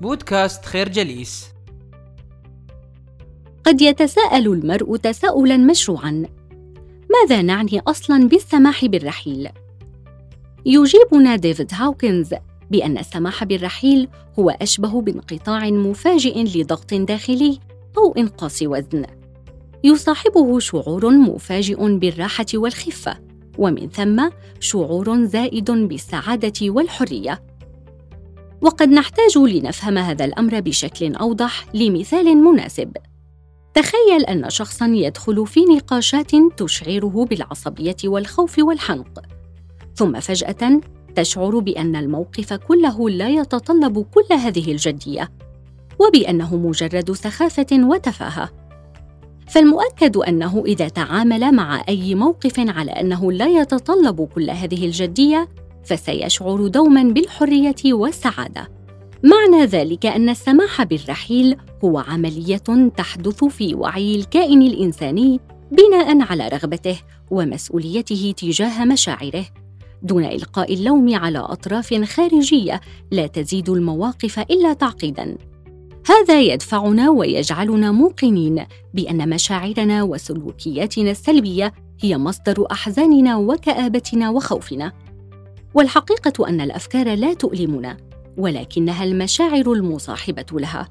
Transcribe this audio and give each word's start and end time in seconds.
بودكاست 0.00 0.64
خير 0.64 0.88
جليس. 0.88 1.46
قد 3.64 3.80
يتساءل 3.80 4.46
المرء 4.46 4.96
تساؤلا 4.96 5.56
مشروعا. 5.56 6.26
ماذا 7.10 7.42
نعني 7.42 7.80
أصلا 7.86 8.28
بالسماح 8.28 8.84
بالرحيل؟ 8.84 9.48
يجيبنا 10.66 11.36
ديفيد 11.36 11.70
هاوكنز 11.72 12.34
بأن 12.70 12.98
السماح 12.98 13.44
بالرحيل 13.44 14.08
هو 14.38 14.50
أشبه 14.50 15.02
بانقطاع 15.02 15.70
مفاجئ 15.70 16.42
لضغط 16.42 16.94
داخلي 16.94 17.58
أو 17.98 18.12
إنقاص 18.12 18.62
وزن. 18.62 19.06
يصاحبه 19.84 20.58
شعور 20.58 21.10
مفاجئ 21.10 21.98
بالراحة 21.98 22.46
والخفة 22.54 23.18
ومن 23.58 23.88
ثم 23.88 24.28
شعور 24.60 25.24
زائد 25.24 25.70
بالسعادة 25.70 26.70
والحرية. 26.70 27.49
وقد 28.62 28.88
نحتاج 28.88 29.38
لنفهم 29.38 29.98
هذا 29.98 30.24
الأمر 30.24 30.60
بشكل 30.60 31.14
أوضح 31.14 31.66
لمثال 31.74 32.36
مناسب. 32.36 32.96
تخيل 33.74 34.24
أن 34.28 34.50
شخصا 34.50 34.86
يدخل 34.86 35.46
في 35.46 35.60
نقاشات 35.60 36.30
تشعره 36.56 37.26
بالعصبية 37.30 37.96
والخوف 38.04 38.58
والحنق. 38.58 39.22
ثم 39.94 40.20
فجأة 40.20 40.80
تشعر 41.14 41.58
بأن 41.58 41.96
الموقف 41.96 42.52
كله 42.52 43.10
لا 43.10 43.28
يتطلب 43.28 44.06
كل 44.14 44.34
هذه 44.34 44.72
الجدية 44.72 45.30
وبأنه 45.98 46.56
مجرد 46.56 47.12
سخافة 47.12 47.66
وتفاهة. 47.72 48.50
فالمؤكد 49.48 50.16
أنه 50.16 50.62
إذا 50.66 50.88
تعامل 50.88 51.52
مع 51.52 51.84
أي 51.88 52.14
موقف 52.14 52.58
على 52.58 52.90
أنه 52.90 53.32
لا 53.32 53.46
يتطلب 53.46 54.28
كل 54.34 54.50
هذه 54.50 54.86
الجدية 54.86 55.48
فسيشعر 55.84 56.66
دوما 56.66 57.02
بالحرية 57.02 57.92
والسعادة. 57.92 58.68
معنى 59.24 59.64
ذلك 59.64 60.06
أن 60.06 60.28
السماح 60.28 60.82
بالرحيل 60.82 61.56
هو 61.84 61.98
عملية 61.98 62.90
تحدث 62.96 63.44
في 63.44 63.74
وعي 63.74 64.16
الكائن 64.16 64.62
الإنساني 64.62 65.40
بناء 65.72 66.22
على 66.22 66.48
رغبته 66.48 66.98
ومسؤوليته 67.30 68.34
تجاه 68.36 68.84
مشاعره. 68.84 69.44
دون 70.02 70.24
إلقاء 70.24 70.74
اللوم 70.74 71.14
على 71.14 71.38
أطراف 71.38 71.94
خارجية 71.94 72.80
لا 73.10 73.26
تزيد 73.26 73.70
المواقف 73.70 74.38
إلا 74.38 74.72
تعقيدا. 74.72 75.36
هذا 76.08 76.40
يدفعنا 76.40 77.10
ويجعلنا 77.10 77.92
موقنين 77.92 78.64
بأن 78.94 79.28
مشاعرنا 79.28 80.02
وسلوكياتنا 80.02 81.10
السلبية 81.10 81.72
هي 82.00 82.18
مصدر 82.18 82.66
أحزاننا 82.72 83.36
وكآبتنا 83.36 84.30
وخوفنا. 84.30 84.92
والحقيقة 85.74 86.48
أن 86.48 86.60
الأفكار 86.60 87.14
لا 87.14 87.34
تؤلمنا 87.34 87.96
ولكنها 88.36 89.04
المشاعر 89.04 89.72
المصاحبة 89.72 90.46
لها. 90.52 90.88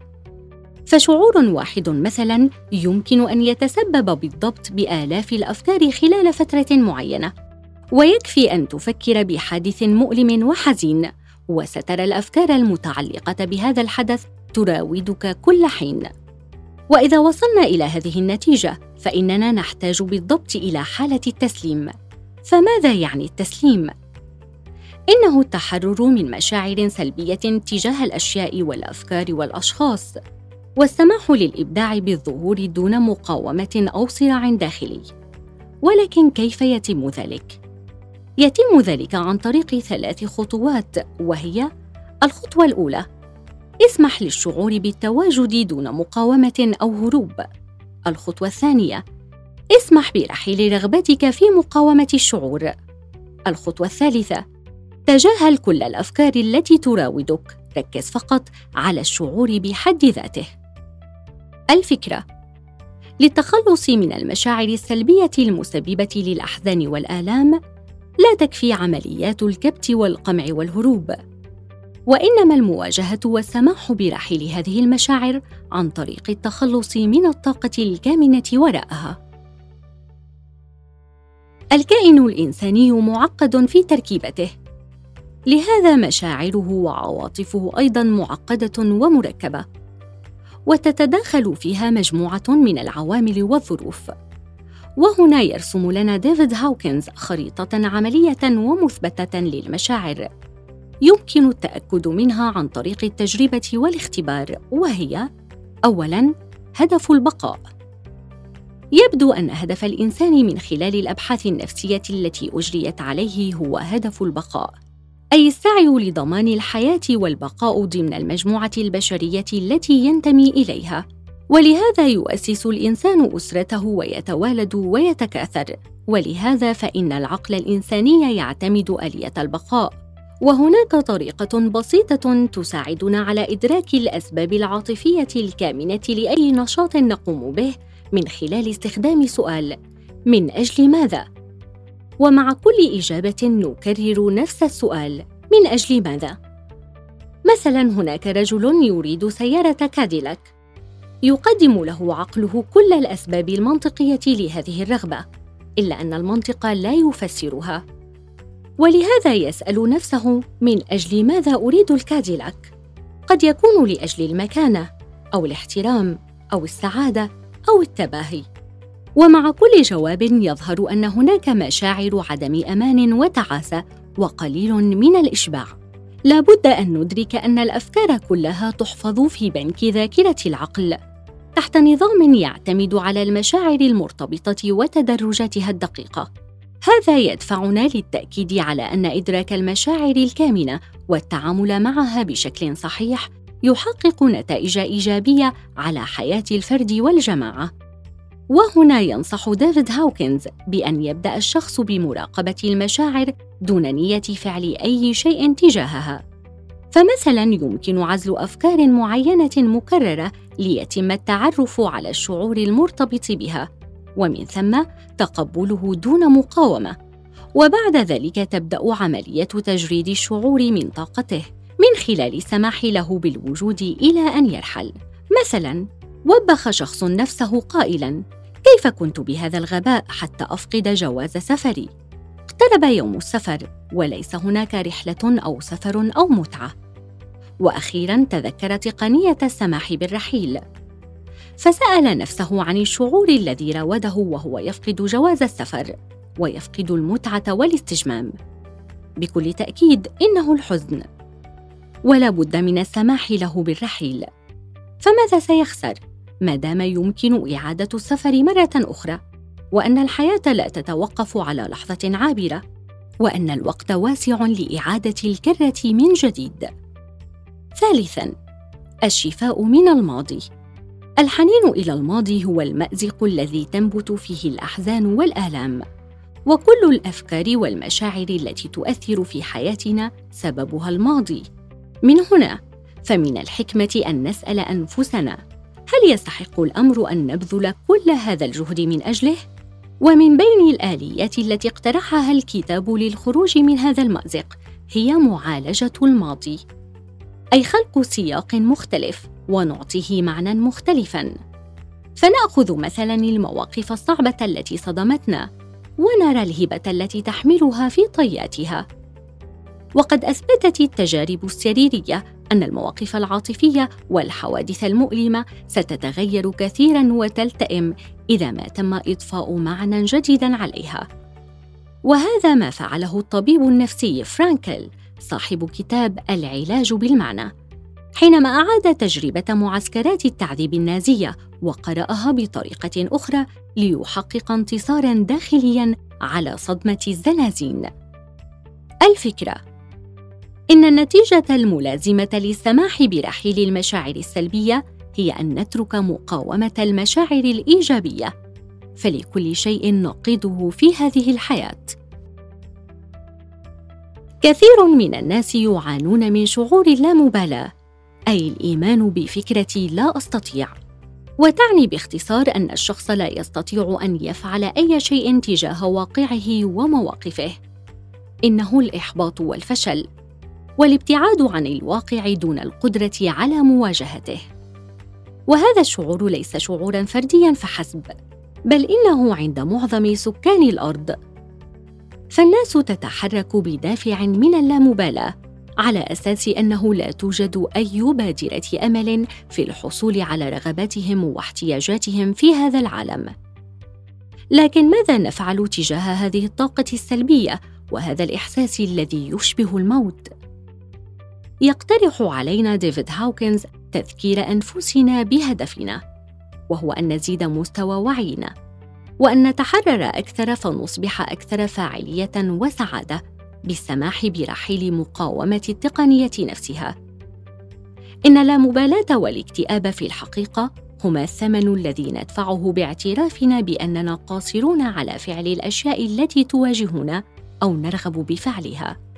فشعور 0.85 1.37
واحد 1.37 1.89
مثلا 1.89 2.49
يمكن 2.71 3.29
أن 3.29 3.41
يتسبب 3.41 4.19
بالضبط 4.19 4.71
بآلاف 4.71 5.33
الأفكار 5.33 5.91
خلال 5.91 6.33
فترة 6.33 6.65
معينة 6.71 7.33
ويكفي 7.91 8.53
أن 8.53 8.67
تفكر 8.67 9.23
بحادث 9.23 9.83
مؤلم 9.83 10.47
وحزين 10.47 11.11
وسترى 11.47 12.03
الأفكار 12.03 12.49
المتعلقة 12.49 13.45
بهذا 13.45 13.81
الحدث 13.81 14.25
تراودك 14.53 15.37
كل 15.41 15.65
حين. 15.65 16.03
وإذا 16.89 17.19
وصلنا 17.19 17.63
إلى 17.63 17.83
هذه 17.83 18.19
النتيجة 18.19 18.79
فإننا 18.99 19.51
نحتاج 19.51 20.03
بالضبط 20.03 20.55
إلى 20.55 20.83
حالة 20.83 21.21
التسليم. 21.27 21.89
فماذا 22.45 22.93
يعني 22.93 23.25
التسليم؟ 23.25 23.89
إنه 25.09 25.41
التحرر 25.41 26.03
من 26.03 26.31
مشاعر 26.31 26.87
سلبية 26.87 27.35
تجاه 27.35 28.03
الأشياء 28.03 28.63
والأفكار 28.63 29.25
والأشخاص 29.29 30.13
والسماح 30.77 31.31
للإبداع 31.31 31.99
بالظهور 31.99 32.65
دون 32.65 33.01
مقاومة 33.01 33.89
أو 33.95 34.07
صراع 34.07 34.49
داخلي. 34.49 35.01
ولكن 35.81 36.29
كيف 36.29 36.61
يتم 36.61 37.07
ذلك؟ 37.07 37.61
يتم 38.37 38.79
ذلك 38.79 39.15
عن 39.15 39.37
طريق 39.37 39.79
ثلاث 39.79 40.25
خطوات 40.25 40.95
وهي 41.19 41.71
الخطوة 42.23 42.65
الأولى 42.65 43.05
اسمح 43.85 44.21
للشعور 44.21 44.77
بالتواجد 44.77 45.67
دون 45.67 45.91
مقاومة 45.91 46.73
أو 46.81 47.05
هروب. 47.05 47.31
الخطوة 48.07 48.47
الثانية 48.47 49.05
اسمح 49.77 50.11
برحيل 50.13 50.73
رغبتك 50.73 51.29
في 51.29 51.45
مقاومة 51.57 52.07
الشعور. 52.13 52.71
الخطوة 53.47 53.87
الثالثة 53.87 54.45
تجاهل 55.09 55.57
كل 55.57 55.83
الأفكار 55.83 56.31
التي 56.35 56.77
تراودك. 56.77 57.57
ركز 57.77 58.09
فقط 58.09 58.49
على 58.75 59.01
الشعور 59.01 59.57
بحد 59.57 60.05
ذاته. 60.05 60.47
الفكرة 61.69 62.25
للتخلص 63.19 63.89
من 63.89 64.13
المشاعر 64.13 64.67
السلبية 64.67 65.31
المسببة 65.39 66.09
للأحزان 66.15 66.87
والآلام 66.87 67.51
لا 68.19 68.35
تكفي 68.39 68.73
عمليات 68.73 69.43
الكبت 69.43 69.91
والقمع 69.91 70.45
والهروب. 70.49 71.11
وإنما 72.05 72.55
المواجهة 72.55 73.19
والسماح 73.25 73.91
برحيل 73.91 74.43
هذه 74.43 74.79
المشاعر 74.79 75.41
عن 75.71 75.89
طريق 75.89 76.23
التخلص 76.29 76.97
من 76.97 77.25
الطاقة 77.25 77.83
الكامنة 77.83 78.43
وراءها. 78.53 79.29
الكائن 81.71 82.25
الإنساني 82.25 82.91
معقد 82.91 83.65
في 83.65 83.83
تركيبته. 83.83 84.49
لهذا 85.45 85.95
مشاعره 85.95 86.69
وعواطفه 86.69 87.71
أيضا 87.77 88.03
معقدة 88.03 88.83
ومركبة. 88.83 89.65
وتتداخل 90.65 91.55
فيها 91.55 91.89
مجموعة 91.89 92.43
من 92.47 92.77
العوامل 92.77 93.43
والظروف. 93.43 94.11
وهنا 94.97 95.41
يرسم 95.41 95.91
لنا 95.91 96.17
ديفيد 96.17 96.53
هاوكنز 96.53 97.09
خريطة 97.15 97.87
عملية 97.87 98.37
ومثبتة 98.43 99.39
للمشاعر. 99.39 100.27
يمكن 101.01 101.47
التأكد 101.47 102.07
منها 102.07 102.51
عن 102.51 102.67
طريق 102.67 103.03
التجربة 103.03 103.71
والاختبار 103.73 104.55
وهي 104.71 105.29
اولا 105.85 106.33
هدف 106.75 107.11
البقاء. 107.11 107.59
يبدو 108.91 109.31
أن 109.31 109.49
هدف 109.49 109.85
الإنسان 109.85 110.45
من 110.45 110.59
خلال 110.59 110.95
الأبحاث 110.95 111.45
النفسية 111.45 112.01
التي 112.09 112.51
أجريت 112.53 113.01
عليه 113.01 113.55
هو 113.55 113.77
هدف 113.77 114.23
البقاء. 114.23 114.73
أي 115.33 115.47
السعي 115.47 115.87
لضمان 115.87 116.47
الحياة 116.47 116.99
والبقاء 117.09 117.85
ضمن 117.85 118.13
المجموعة 118.13 118.71
البشرية 118.77 119.45
التي 119.53 119.93
ينتمي 119.93 120.49
إليها. 120.49 121.05
ولهذا 121.49 122.07
يؤسس 122.07 122.65
الإنسان 122.65 123.35
أسرته 123.35 123.85
ويتوالد 123.85 124.75
ويتكاثر. 124.75 125.75
ولهذا 126.07 126.73
فإن 126.73 127.11
العقل 127.11 127.55
الإنساني 127.55 128.35
يعتمد 128.35 128.91
آلية 128.91 129.33
البقاء. 129.37 129.93
وهناك 130.41 130.95
طريقة 130.95 131.59
بسيطة 131.59 132.45
تساعدنا 132.45 133.19
على 133.19 133.53
إدراك 133.53 133.93
الأسباب 133.93 134.53
العاطفية 134.53 135.27
الكامنة 135.35 136.01
لأي 136.09 136.51
نشاط 136.51 136.95
نقوم 136.95 137.51
به 137.51 137.73
من 138.11 138.27
خلال 138.27 138.69
استخدام 138.69 139.27
سؤال 139.27 139.77
من 140.25 140.51
أجل 140.51 140.89
ماذا؟ 140.89 141.25
ومع 142.19 142.53
كل 142.53 142.97
إجابة 142.97 143.35
نكرر 143.43 144.33
نفس 144.33 144.63
السؤال 144.63 145.25
من 145.51 145.67
أجل 145.67 146.03
ماذا؟ 146.03 146.37
مثلا 147.53 147.81
هناك 147.81 148.27
رجل 148.27 148.83
يريد 148.83 149.27
سيارة 149.27 149.71
كاديلاك. 149.71 150.39
يقدم 151.23 151.83
له 151.83 152.15
عقله 152.15 152.63
كل 152.73 152.93
الأسباب 152.93 153.49
المنطقية 153.49 154.19
لهذه 154.27 154.83
الرغبة 154.83 155.25
إلا 155.79 156.01
أن 156.01 156.13
المنطق 156.13 156.65
لا 156.65 156.93
يفسرها. 156.93 157.85
ولهذا 158.77 159.33
يسأل 159.33 159.89
نفسه 159.89 160.41
من 160.61 160.81
أجل 160.91 161.25
ماذا 161.25 161.55
أريد 161.55 161.91
الكاديلاك؟ 161.91 162.73
قد 163.27 163.43
يكون 163.43 163.87
لأجل 163.87 164.25
المكانة 164.25 164.89
أو 165.33 165.45
الاحترام 165.45 166.19
أو 166.53 166.63
السعادة 166.63 167.29
أو 167.69 167.81
التباهي. 167.81 168.43
ومع 169.15 169.51
كل 169.51 169.81
جواب 169.81 170.21
يظهر 170.21 170.91
أن 170.91 171.05
هناك 171.05 171.49
مشاعر 171.49 172.25
عدم 172.29 172.63
أمان 172.65 173.13
وتعاسه 173.13 173.83
وقليل 174.17 174.73
من 174.73 175.15
الإشباع. 175.15 175.65
لا 176.23 176.39
بد 176.39 176.67
أن 176.67 176.97
ندرك 176.97 177.35
أن 177.35 177.59
الأفكار 177.59 178.17
كلها 178.17 178.71
تحفظ 178.71 179.21
في 179.21 179.49
بنك 179.49 179.83
ذاكرة 179.83 180.35
العقل. 180.45 180.97
تحت 181.55 181.77
نظام 181.77 182.33
يعتمد 182.33 182.95
على 182.95 183.23
المشاعر 183.23 183.81
المرتبطة 183.81 184.71
وتدرجاتها 184.71 185.69
الدقيقة. 185.69 186.31
هذا 186.83 187.17
يدفعنا 187.17 187.87
للتأكيد 187.95 188.57
على 188.57 188.81
أن 188.81 189.05
إدراك 189.05 189.53
المشاعر 189.53 190.15
الكامنة 190.15 190.79
والتعامل 191.07 191.83
معها 191.83 192.23
بشكل 192.23 192.77
صحيح 192.77 193.29
يحقق 193.63 194.23
نتائج 194.23 194.77
إيجابية 194.77 195.53
على 195.77 195.99
حياة 195.99 196.43
الفرد 196.51 196.91
والجماعة. 196.91 197.71
وهنا 198.49 198.99
ينصح 199.01 199.49
ديفيد 199.49 199.91
هاوكنز 199.91 200.47
بأن 200.67 201.01
يبدأ 201.01 201.35
الشخص 201.35 201.81
بمراقبة 201.81 202.55
المشاعر 202.63 203.33
دون 203.61 203.81
نية 203.81 204.21
فعل 204.21 204.75
أي 204.83 205.13
شيء 205.13 205.53
تجاهها. 205.53 206.25
فمثلا 206.91 207.43
يمكن 207.43 207.97
عزل 207.97 208.37
أفكار 208.37 208.87
معينة 208.87 209.49
مكررة 209.57 210.31
ليتم 210.59 211.11
التعرف 211.11 211.81
على 211.81 212.09
الشعور 212.09 212.57
المرتبط 212.57 213.31
بها 213.31 213.69
ومن 214.17 214.45
ثم 214.45 214.83
تقبله 215.17 215.95
دون 215.95 216.33
مقاومة. 216.33 216.97
وبعد 217.55 217.95
ذلك 217.95 218.35
تبدأ 218.35 218.79
عملية 218.93 219.43
تجريد 219.43 220.07
الشعور 220.07 220.71
من 220.71 220.89
طاقته 220.89 221.43
من 221.79 222.01
خلال 222.05 222.35
السماح 222.35 222.85
له 222.85 223.19
بالوجود 223.19 223.81
إلى 223.81 224.19
أن 224.19 224.45
يرحل. 224.45 224.93
مثلا 225.41 225.87
وبخ 226.25 226.69
شخص 226.69 227.03
نفسه 227.03 227.59
قائلا 227.59 228.23
كيف 228.75 228.87
كنت 228.87 229.19
بهذا 229.19 229.57
الغباء 229.57 230.05
حتى 230.09 230.45
أفقد 230.49 230.93
جواز 230.93 231.37
سفري؟ 231.37 231.89
اقترب 232.39 232.83
يوم 232.83 233.15
السفر 233.15 233.69
وليس 233.93 234.35
هناك 234.35 234.75
رحلة 234.75 235.15
أو 235.23 235.59
سفر 235.59 236.11
أو 236.17 236.27
متعة. 236.27 236.71
وأخيرا 237.59 238.25
تذكر 238.29 238.75
تقنيه 238.75 239.37
السماح 239.43 239.93
بالرحيل. 239.93 240.59
فسأل 241.57 242.17
نفسه 242.17 242.63
عن 242.63 242.77
الشعور 242.77 243.29
الذي 243.29 243.71
راوده 243.71 244.13
وهو 244.15 244.59
يفقد 244.59 244.95
جواز 244.95 245.43
السفر 245.43 245.95
ويفقد 246.39 246.91
المتعة 246.91 247.43
والاستجمام. 247.47 248.33
بكل 249.17 249.53
تأكيد 249.53 250.07
إنه 250.21 250.53
الحزن. 250.53 251.01
ولا 252.03 252.29
بد 252.29 252.55
من 252.55 252.77
السماح 252.77 253.31
له 253.31 253.63
بالرحيل. 253.63 254.25
فماذا 254.99 255.39
سيخسر؟ 255.39 255.93
ما 256.41 256.55
دام 256.55 256.81
يمكن 256.81 257.53
إعادة 257.53 257.89
السفر 257.93 258.43
مرة 258.43 258.69
أخرى 258.75 259.19
وأن 259.71 259.97
الحياة 259.97 260.53
لا 260.53 260.67
تتوقف 260.67 261.37
على 261.37 261.61
لحظة 261.61 262.17
عابرة 262.17 262.61
وأن 263.19 263.49
الوقت 263.49 263.91
واسع 263.91 264.45
لإعادة 264.45 265.15
الكرة 265.23 265.93
من 265.93 266.13
جديد. 266.13 266.67
ثالثا 267.75 268.31
الشفاء 269.03 269.63
من 269.63 269.87
الماضي. 269.87 270.39
الحنين 271.19 271.65
إلى 271.75 271.93
الماضي 271.93 272.45
هو 272.45 272.61
المأزق 272.61 273.23
الذي 273.23 273.65
تنبت 273.65 274.11
فيه 274.11 274.49
الأحزان 274.49 275.05
والآلام 275.05 275.81
وكل 276.45 276.83
الأفكار 276.89 277.45
والمشاعر 277.47 278.25
التي 278.29 278.67
تؤثر 278.67 279.23
في 279.23 279.43
حياتنا 279.43 280.11
سببها 280.31 280.89
الماضي. 280.89 281.43
من 282.03 282.15
هنا 282.31 282.59
فمن 283.03 283.37
الحكمة 283.37 284.03
أن 284.07 284.23
نسأل 284.23 284.59
أنفسنا 284.59 285.48
هل 285.93 286.11
يستحق 286.11 286.59
الأمر 286.59 287.11
أن 287.11 287.27
نبذل 287.27 287.73
كل 287.87 288.11
هذا 288.11 288.45
الجهد 288.45 288.81
من 288.81 289.03
أجله؟ 289.03 289.35
ومن 290.01 290.37
بين 290.37 290.69
الآليات 290.69 291.39
التي 291.39 291.67
اقترحها 291.67 292.31
الكتاب 292.31 292.89
للخروج 292.89 293.57
من 293.57 293.77
هذا 293.77 294.03
المأزق 294.03 294.45
هي 294.91 295.13
معالجة 295.13 295.91
الماضي. 296.01 296.59
أي 297.53 297.63
خلق 297.63 298.01
سياق 298.01 298.55
مختلف 298.55 299.29
ونعطيه 299.49 300.21
معنى 300.21 300.53
مختلفا. 300.53 301.33
فنأخذ 302.15 302.77
مثلا 302.77 303.15
المواقف 303.15 303.91
الصعبة 303.91 304.37
التي 304.41 304.77
صدمتنا 304.77 305.49
ونرى 305.97 306.43
الهبة 306.43 306.81
التي 306.87 307.21
تحملها 307.21 307.89
في 307.89 308.07
طياتها. 308.07 308.87
وقد 309.95 310.25
أثبتت 310.25 310.81
التجارب 310.81 311.45
السريرية 311.45 312.23
أن 312.51 312.63
المواقف 312.63 313.15
العاطفية 313.15 313.89
والحوادث 314.09 314.83
المؤلمة 314.83 315.45
ستتغير 315.67 316.51
كثيرا 316.51 317.13
وتلتئم 317.13 317.93
إذا 318.29 318.51
ما 318.51 318.63
تم 318.63 318.93
اضفاء 318.93 319.55
معنى 319.55 320.05
جديدا 320.05 320.55
عليها. 320.55 321.07
وهذا 322.03 322.55
ما 322.55 322.69
فعله 322.69 323.19
الطبيب 323.19 323.61
النفسي 323.61 324.23
فرانكل 324.23 324.89
صاحب 325.19 325.69
كتاب 325.69 326.19
العلاج 326.29 326.93
بالمعنى. 326.93 327.51
حينما 328.15 328.49
أعاد 328.49 328.95
تجربة 328.95 329.43
معسكرات 329.49 330.25
التعذيب 330.25 330.73
النازية 330.73 331.35
وقرأها 331.61 332.31
بطريقة 332.31 333.07
أخرى 333.11 333.45
ليحقق 333.77 334.51
انتصارا 334.51 335.13
داخليا 335.13 335.95
على 336.21 336.57
صدمة 336.57 336.99
الزنازين. 337.07 337.89
الفكرة 339.11 339.68
إن 340.71 340.85
النتيجة 340.85 341.43
الملازمة 341.49 342.29
للسماح 342.33 343.03
برحيل 343.03 343.59
المشاعر 343.59 344.15
السلبية 344.15 344.85
هي 345.15 345.31
أن 345.31 345.59
نترك 345.59 345.95
مقاومة 345.95 346.71
المشاعر 346.79 347.43
الإيجابية. 347.43 348.33
فلكل 348.95 349.55
شيء 349.55 349.93
نقيضه 349.93 350.69
في 350.69 350.95
هذه 350.95 351.31
الحياة. 351.31 351.85
كثير 354.41 354.85
من 354.97 355.15
الناس 355.15 355.55
يعانون 355.55 356.31
من 356.31 356.45
شعور 356.45 356.87
اللامبالاة 356.87 357.71
أي 358.27 358.47
الإيمان 358.47 359.09
بفكرة 359.09 359.87
لا 359.91 360.17
أستطيع. 360.17 360.67
وتعني 361.37 361.87
باختصار 361.87 362.45
أن 362.55 362.71
الشخص 362.71 363.11
لا 363.11 363.39
يستطيع 363.39 363.99
أن 364.01 364.17
يفعل 364.21 364.63
أي 364.63 364.99
شيء 364.99 365.39
تجاه 365.39 365.85
واقعه 365.85 366.65
ومواقفه. 366.65 367.51
إنه 368.43 368.79
الإحباط 368.79 369.41
والفشل. 369.41 370.07
والابتعاد 370.79 371.41
عن 371.41 371.67
الواقع 371.67 372.33
دون 372.33 372.59
القدرة 372.59 373.11
على 373.21 373.55
مواجهته. 373.55 374.39
وهذا 375.47 375.81
الشعور 375.81 376.29
ليس 376.29 376.57
شعورا 376.57 377.03
فرديا 377.03 377.53
فحسب 377.53 378.01
بل 378.65 378.85
إنه 378.85 379.35
عند 379.35 379.59
معظم 379.59 380.15
سكان 380.15 380.63
الأرض. 380.63 381.15
فالناس 382.29 382.73
تتحرك 382.73 383.55
بدافع 383.55 384.25
من 384.25 384.55
اللامبالاة 384.55 385.33
على 385.77 385.99
أساس 385.99 386.47
أنه 386.47 386.93
لا 386.93 387.11
توجد 387.11 387.65
أي 387.75 388.01
بادرة 388.01 388.85
أمل 388.85 389.27
في 389.49 389.61
الحصول 389.61 390.21
على 390.21 390.49
رغباتهم 390.49 391.23
واحتياجاتهم 391.23 392.33
في 392.33 392.53
هذا 392.53 392.79
العالم. 392.79 393.35
لكن 394.51 394.89
ماذا 394.89 395.17
نفعل 395.17 395.67
تجاه 395.67 395.97
هذه 395.97 396.45
الطاقة 396.45 396.85
السلبية 396.93 397.61
وهذا 397.91 398.23
الإحساس 398.23 398.79
الذي 398.79 399.29
يشبه 399.29 399.77
الموت؟ 399.77 400.38
يقترح 401.61 402.21
علينا 402.21 402.75
ديفيد 402.75 403.09
هاوكنز 403.09 403.65
تذكير 403.91 404.51
أنفسنا 404.51 405.23
بهدفنا 405.23 406.01
وهو 406.69 406.91
أن 406.91 407.13
نزيد 407.13 407.43
مستوى 407.43 407.95
وعينا 407.95 408.53
وأن 409.19 409.47
نتحرر 409.47 410.03
أكثر 410.03 410.55
فنصبح 410.55 411.21
أكثر 411.21 411.67
فاعلية 411.67 412.31
وسعادة 412.37 413.23
بالسماح 413.63 414.25
برحيل 414.25 414.93
مقاومة 414.93 415.61
التقنية 415.69 416.31
نفسها. 416.39 416.95
إن 418.25 418.37
اللامبالاه 418.37 419.17
والاكتئاب 419.17 419.89
في 419.89 420.05
الحقيقة 420.05 420.71
هما 421.03 421.23
الثمن 421.23 421.67
الذي 421.67 422.11
ندفعه 422.11 422.71
باعترافنا 422.71 423.61
بأننا 423.61 424.15
قاصرون 424.15 424.81
على 424.81 425.19
فعل 425.19 425.47
الأشياء 425.47 426.05
التي 426.05 426.43
تواجهنا 426.43 427.23
أو 427.63 427.73
نرغب 427.73 428.25
بفعلها. 428.25 429.08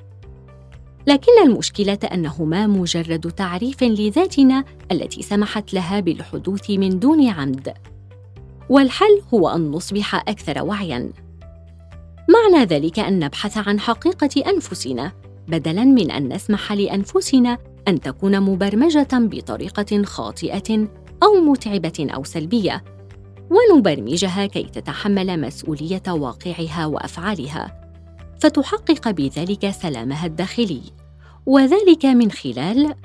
لكن 1.07 1.31
المشكلة 1.45 1.99
أنهما 2.13 2.67
مجرد 2.67 3.31
تعريف 3.31 3.83
لذاتنا 3.83 4.63
التي 4.91 5.21
سمحت 5.21 5.73
لها 5.73 5.99
بالحدوث 5.99 6.69
من 6.69 6.99
دون 6.99 7.27
عمد. 7.27 7.73
والحل 8.69 9.21
هو 9.33 9.49
أن 9.49 9.71
نصبح 9.71 10.15
أكثر 10.15 10.63
وعيا. 10.63 11.11
معنى 12.29 12.65
ذلك 12.65 12.99
أن 12.99 13.19
نبحث 13.19 13.67
عن 13.67 13.79
حقيقة 13.79 14.49
أنفسنا 14.49 15.11
بدلا 15.47 15.83
من 15.83 16.11
أن 16.11 16.33
نسمح 16.33 16.73
لأنفسنا 16.73 17.57
أن 17.87 18.01
تكون 18.01 18.39
مبرمجة 18.39 19.07
بطريقة 19.13 20.03
خاطئة 20.03 20.87
أو 21.23 21.33
متعبة 21.33 22.07
أو 22.13 22.23
سلبية 22.23 22.83
ونبرمجها 23.51 24.45
كي 24.45 24.63
تتحمل 24.63 25.41
مسؤولية 25.41 26.03
واقعها 26.07 26.85
وأفعالها. 26.85 27.80
فتحقق 28.41 29.11
بذلك 29.11 29.69
سلامها 29.69 30.25
الداخلي. 30.25 30.81
وذلك 31.45 32.05
من 32.05 32.31
خلال 32.31 32.95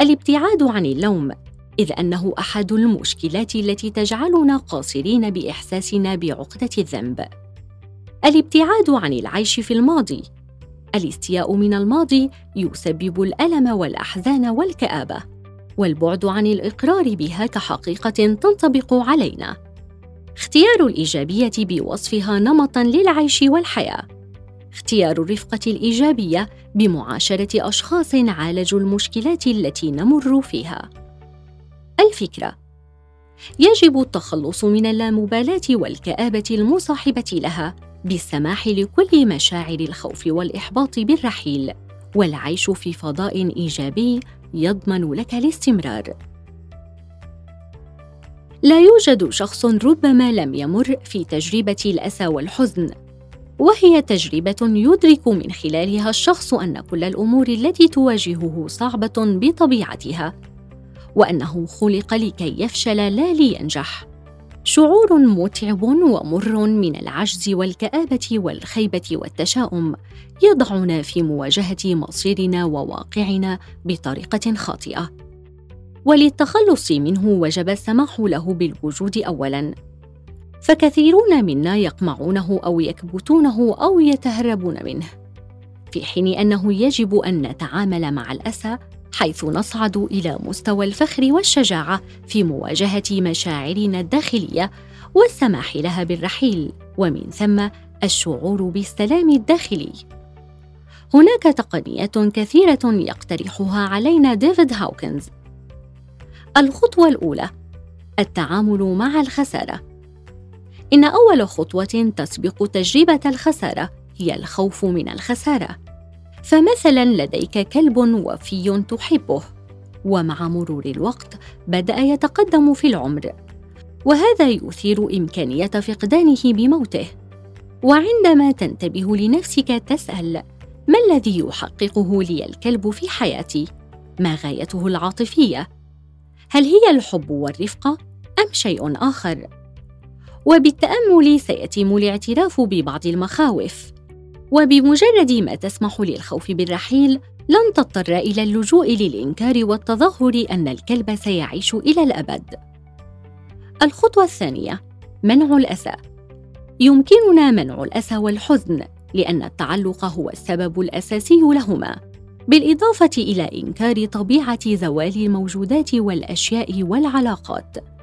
الابتعاد 0.00 0.62
عن 0.62 0.86
اللوم 0.86 1.30
إذ 1.78 1.92
أنه 1.98 2.34
أحد 2.38 2.72
المشكلات 2.72 3.54
التي 3.54 3.90
تجعلنا 3.90 4.56
قاصرين 4.56 5.30
بإحساسنا 5.30 6.14
بعقدة 6.14 6.70
الذنب. 6.78 7.26
الابتعاد 8.24 8.90
عن 8.90 9.12
العيش 9.12 9.60
في 9.60 9.74
الماضي. 9.74 10.22
الاستياء 10.94 11.54
من 11.54 11.74
الماضي 11.74 12.30
يسبب 12.56 13.22
الألم 13.22 13.68
والأحزان 13.68 14.46
والكآبة 14.46 15.22
والبعد 15.76 16.24
عن 16.24 16.46
الإقرار 16.46 17.14
بها 17.14 17.46
كحقيقة 17.46 18.10
تنطبق 18.10 18.94
علينا. 18.94 19.56
اختيار 20.36 20.86
الإيجابية 20.86 21.52
بوصفها 21.58 22.38
نمطا 22.38 22.82
للعيش 22.82 23.42
والحياة. 23.42 24.15
اختيار 24.76 25.22
الرفقة 25.22 25.58
الإيجابية 25.66 26.48
بمعاشرة 26.74 27.68
أشخاص 27.68 28.14
عالجوا 28.14 28.80
المشكلات 28.80 29.46
التي 29.46 29.90
نمر 29.90 30.42
فيها. 30.42 30.90
الفكرة 32.00 32.56
يجب 33.58 34.00
التخلص 34.00 34.64
من 34.64 34.86
اللامبالاة 34.86 35.60
والكآبة 35.70 36.44
المصاحبة 36.50 37.24
لها 37.32 37.76
بالسماح 38.04 38.68
لكل 38.68 39.28
مشاعر 39.28 39.80
الخوف 39.80 40.26
والإحباط 40.26 40.98
بالرحيل 40.98 41.72
والعيش 42.14 42.70
في 42.70 42.92
فضاء 42.92 43.56
إيجابي 43.56 44.20
يضمن 44.54 45.12
لك 45.14 45.34
الاستمرار. 45.34 46.14
لا 48.62 48.80
يوجد 48.80 49.30
شخص 49.30 49.64
ربما 49.64 50.32
لم 50.32 50.54
يمر 50.54 50.96
في 51.04 51.24
تجربة 51.24 51.82
الأسى 51.86 52.26
والحزن 52.26 52.90
وهي 53.58 54.02
تجربة 54.02 54.56
يدرك 54.62 55.28
من 55.28 55.52
خلالها 55.52 56.10
الشخص 56.10 56.54
أن 56.54 56.80
كل 56.80 57.04
الأمور 57.04 57.48
التي 57.48 57.88
تواجهه 57.88 58.64
صعبة 58.66 59.12
بطبيعتها 59.16 60.34
وأنه 61.14 61.66
خلق 61.66 62.14
لكي 62.14 62.54
يفشل 62.58 62.96
لا 62.96 63.32
لينجح. 63.32 64.06
شعور 64.64 65.18
متعب 65.18 65.82
ومر 65.82 66.66
من 66.66 66.96
العجز 66.96 67.48
والكآبة 67.48 68.28
والخيبة 68.32 69.02
والتشاؤم 69.12 69.94
يضعنا 70.42 71.02
في 71.02 71.22
مواجهة 71.22 71.76
مصيرنا 71.84 72.64
وواقعنا 72.64 73.58
بطريقة 73.84 74.54
خاطئة. 74.54 75.10
وللتخلص 76.04 76.92
منه 76.92 77.28
وجب 77.28 77.68
السماح 77.68 78.20
له 78.20 78.54
بالوجود 78.54 79.18
اولا. 79.18 79.74
فكثيرون 80.62 81.44
منا 81.44 81.76
يقمعونه 81.76 82.60
أو 82.64 82.80
يكبتونه 82.80 83.74
أو 83.74 84.00
يتهربون 84.00 84.84
منه 84.84 85.06
في 85.92 86.04
حين 86.04 86.26
أنه 86.26 86.72
يجب 86.72 87.14
أن 87.14 87.42
نتعامل 87.42 88.12
مع 88.12 88.32
الأسى 88.32 88.78
حيث 89.12 89.44
نصعد 89.44 89.96
إلى 89.96 90.38
مستوى 90.40 90.86
الفخر 90.86 91.32
والشجاعة 91.32 92.00
في 92.26 92.44
مواجهة 92.44 93.02
مشاعرنا 93.12 94.00
الداخلية 94.00 94.70
والسماح 95.14 95.76
لها 95.76 96.04
بالرحيل 96.04 96.72
ومن 96.98 97.30
ثم 97.30 97.68
الشعور 98.04 98.62
بالسلام 98.62 99.30
الداخلي. 99.30 99.92
هناك 101.14 101.42
تقنيات 101.42 102.18
كثيرة 102.18 102.78
يقترحها 102.84 103.88
علينا 103.88 104.34
ديفيد 104.34 104.72
هاوكنز. 104.72 105.26
الخطوة 106.56 107.08
الأولى 107.08 107.50
التعامل 108.18 108.82
مع 108.82 109.20
الخسارة. 109.20 109.80
إن 110.92 111.04
أول 111.04 111.48
خطوة 111.48 112.12
تسبق 112.16 112.66
تجربة 112.66 113.20
الخسارة 113.26 113.90
هي 114.16 114.34
الخوف 114.34 114.84
من 114.84 115.08
الخسارة. 115.08 115.76
فمثلا 116.42 117.04
لديك 117.04 117.58
كلب 117.58 117.96
وفي 117.96 118.84
تحبه 118.88 119.42
ومع 120.04 120.48
مرور 120.48 120.86
الوقت 120.86 121.38
بدأ 121.68 121.98
يتقدم 121.98 122.74
في 122.74 122.86
العمر. 122.86 123.32
وهذا 124.04 124.48
يثير 124.48 125.16
إمكانية 125.16 125.66
فقدانه 125.66 126.42
بموته. 126.44 127.06
وعندما 127.82 128.52
تنتبه 128.52 129.16
لنفسك 129.16 129.68
تسأل 129.68 130.42
ما 130.88 130.98
الذي 131.10 131.38
يحققه 131.38 132.22
لي 132.22 132.46
الكلب 132.46 132.90
في 132.90 133.08
حياتي؟ 133.08 133.64
ما 134.20 134.34
غايته 134.34 134.86
العاطفية؟ 134.86 135.68
هل 136.50 136.64
هي 136.64 136.90
الحب 136.90 137.30
والرفقة 137.30 137.98
أم 138.38 138.52
شيء 138.52 139.08
آخر؟ 139.08 139.48
وبالتأمل 140.46 141.40
سيتم 141.40 141.96
الاعتراف 141.96 142.60
ببعض 142.60 143.06
المخاوف. 143.06 143.92
وبمجرد 144.50 145.32
ما 145.32 145.54
تسمح 145.54 146.00
للخوف 146.00 146.50
بالرحيل 146.50 147.20
لن 147.48 147.72
تضطر 147.74 148.16
إلى 148.16 148.42
اللجوء 148.42 148.96
للإنكار 148.96 149.64
والتظاهر 149.64 150.44
أن 150.50 150.68
الكلب 150.68 151.14
سيعيش 151.14 151.74
إلى 151.74 152.02
الأبد. 152.02 152.54
الخطوة 153.82 154.24
الثانية 154.24 154.82
منع 155.22 155.56
الأسى. 155.56 155.92
يمكننا 156.80 157.50
منع 157.50 157.82
الأسى 157.82 158.16
والحزن 158.16 158.84
لأن 159.14 159.42
التعلق 159.42 160.04
هو 160.04 160.30
السبب 160.30 160.80
الأساسي 160.80 161.40
لهما. 161.40 162.00
بالإضافة 162.48 163.10
إلى 163.18 163.50
إنكار 163.62 164.04
طبيعة 164.04 164.74
زوال 164.74 165.24
الموجودات 165.24 165.94
والأشياء 165.94 166.82
والعلاقات. 166.82 167.95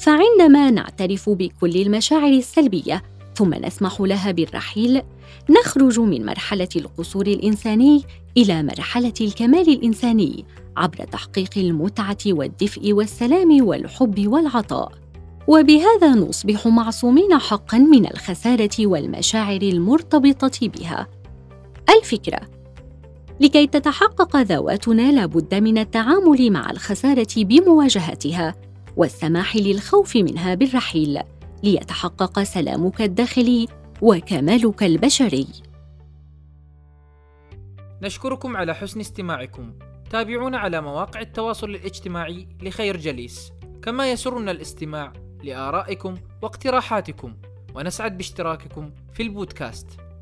فعندما 0.00 0.70
نعترف 0.70 1.30
بكل 1.30 1.76
المشاعر 1.76 2.32
السلبية 2.32 3.02
ثم 3.34 3.54
نسمح 3.54 4.00
لها 4.00 4.30
بالرحيل 4.30 5.02
نخرج 5.50 6.00
من 6.00 6.26
مرحلة 6.26 6.68
القصور 6.76 7.26
الإنساني 7.26 8.04
إلى 8.36 8.62
مرحلة 8.62 9.12
الكمال 9.20 9.68
الإنساني 9.68 10.44
عبر 10.76 11.04
تحقيق 11.04 11.50
المتعة 11.56 12.18
والدفء 12.26 12.92
والسلام 12.92 13.66
والحب 13.66 14.26
والعطاء. 14.26 14.92
وبهذا 15.46 16.14
نصبح 16.14 16.66
معصومين 16.66 17.38
حقا 17.38 17.78
من 17.78 18.06
الخسارة 18.06 18.86
والمشاعر 18.86 19.62
المرتبطة 19.62 20.68
بها. 20.68 21.06
الفكرة 21.98 22.40
لكي 23.40 23.66
تتحقق 23.66 24.36
ذواتنا 24.36 25.12
لابد 25.12 25.54
من 25.54 25.78
التعامل 25.78 26.50
مع 26.50 26.70
الخسارة 26.70 27.34
بمواجهتها. 27.36 28.69
والسماح 28.96 29.56
للخوف 29.56 30.16
منها 30.16 30.54
بالرحيل 30.54 31.20
ليتحقق 31.62 32.42
سلامك 32.42 33.02
الداخلي 33.02 33.68
وكمالك 34.02 34.82
البشري. 34.82 35.46
نشكركم 38.02 38.56
على 38.56 38.74
حسن 38.74 39.00
استماعكم. 39.00 39.74
تابعونا 40.10 40.58
على 40.58 40.80
مواقع 40.80 41.20
التواصل 41.20 41.70
الاجتماعي 41.70 42.48
لخير 42.62 42.96
جليس. 42.96 43.52
كما 43.82 44.12
يسرنا 44.12 44.50
الاستماع 44.50 45.12
لآرائكم 45.44 46.14
واقتراحاتكم 46.42 47.36
ونسعد 47.74 48.16
باشتراككم 48.16 48.90
في 49.12 49.22
البودكاست. 49.22 49.86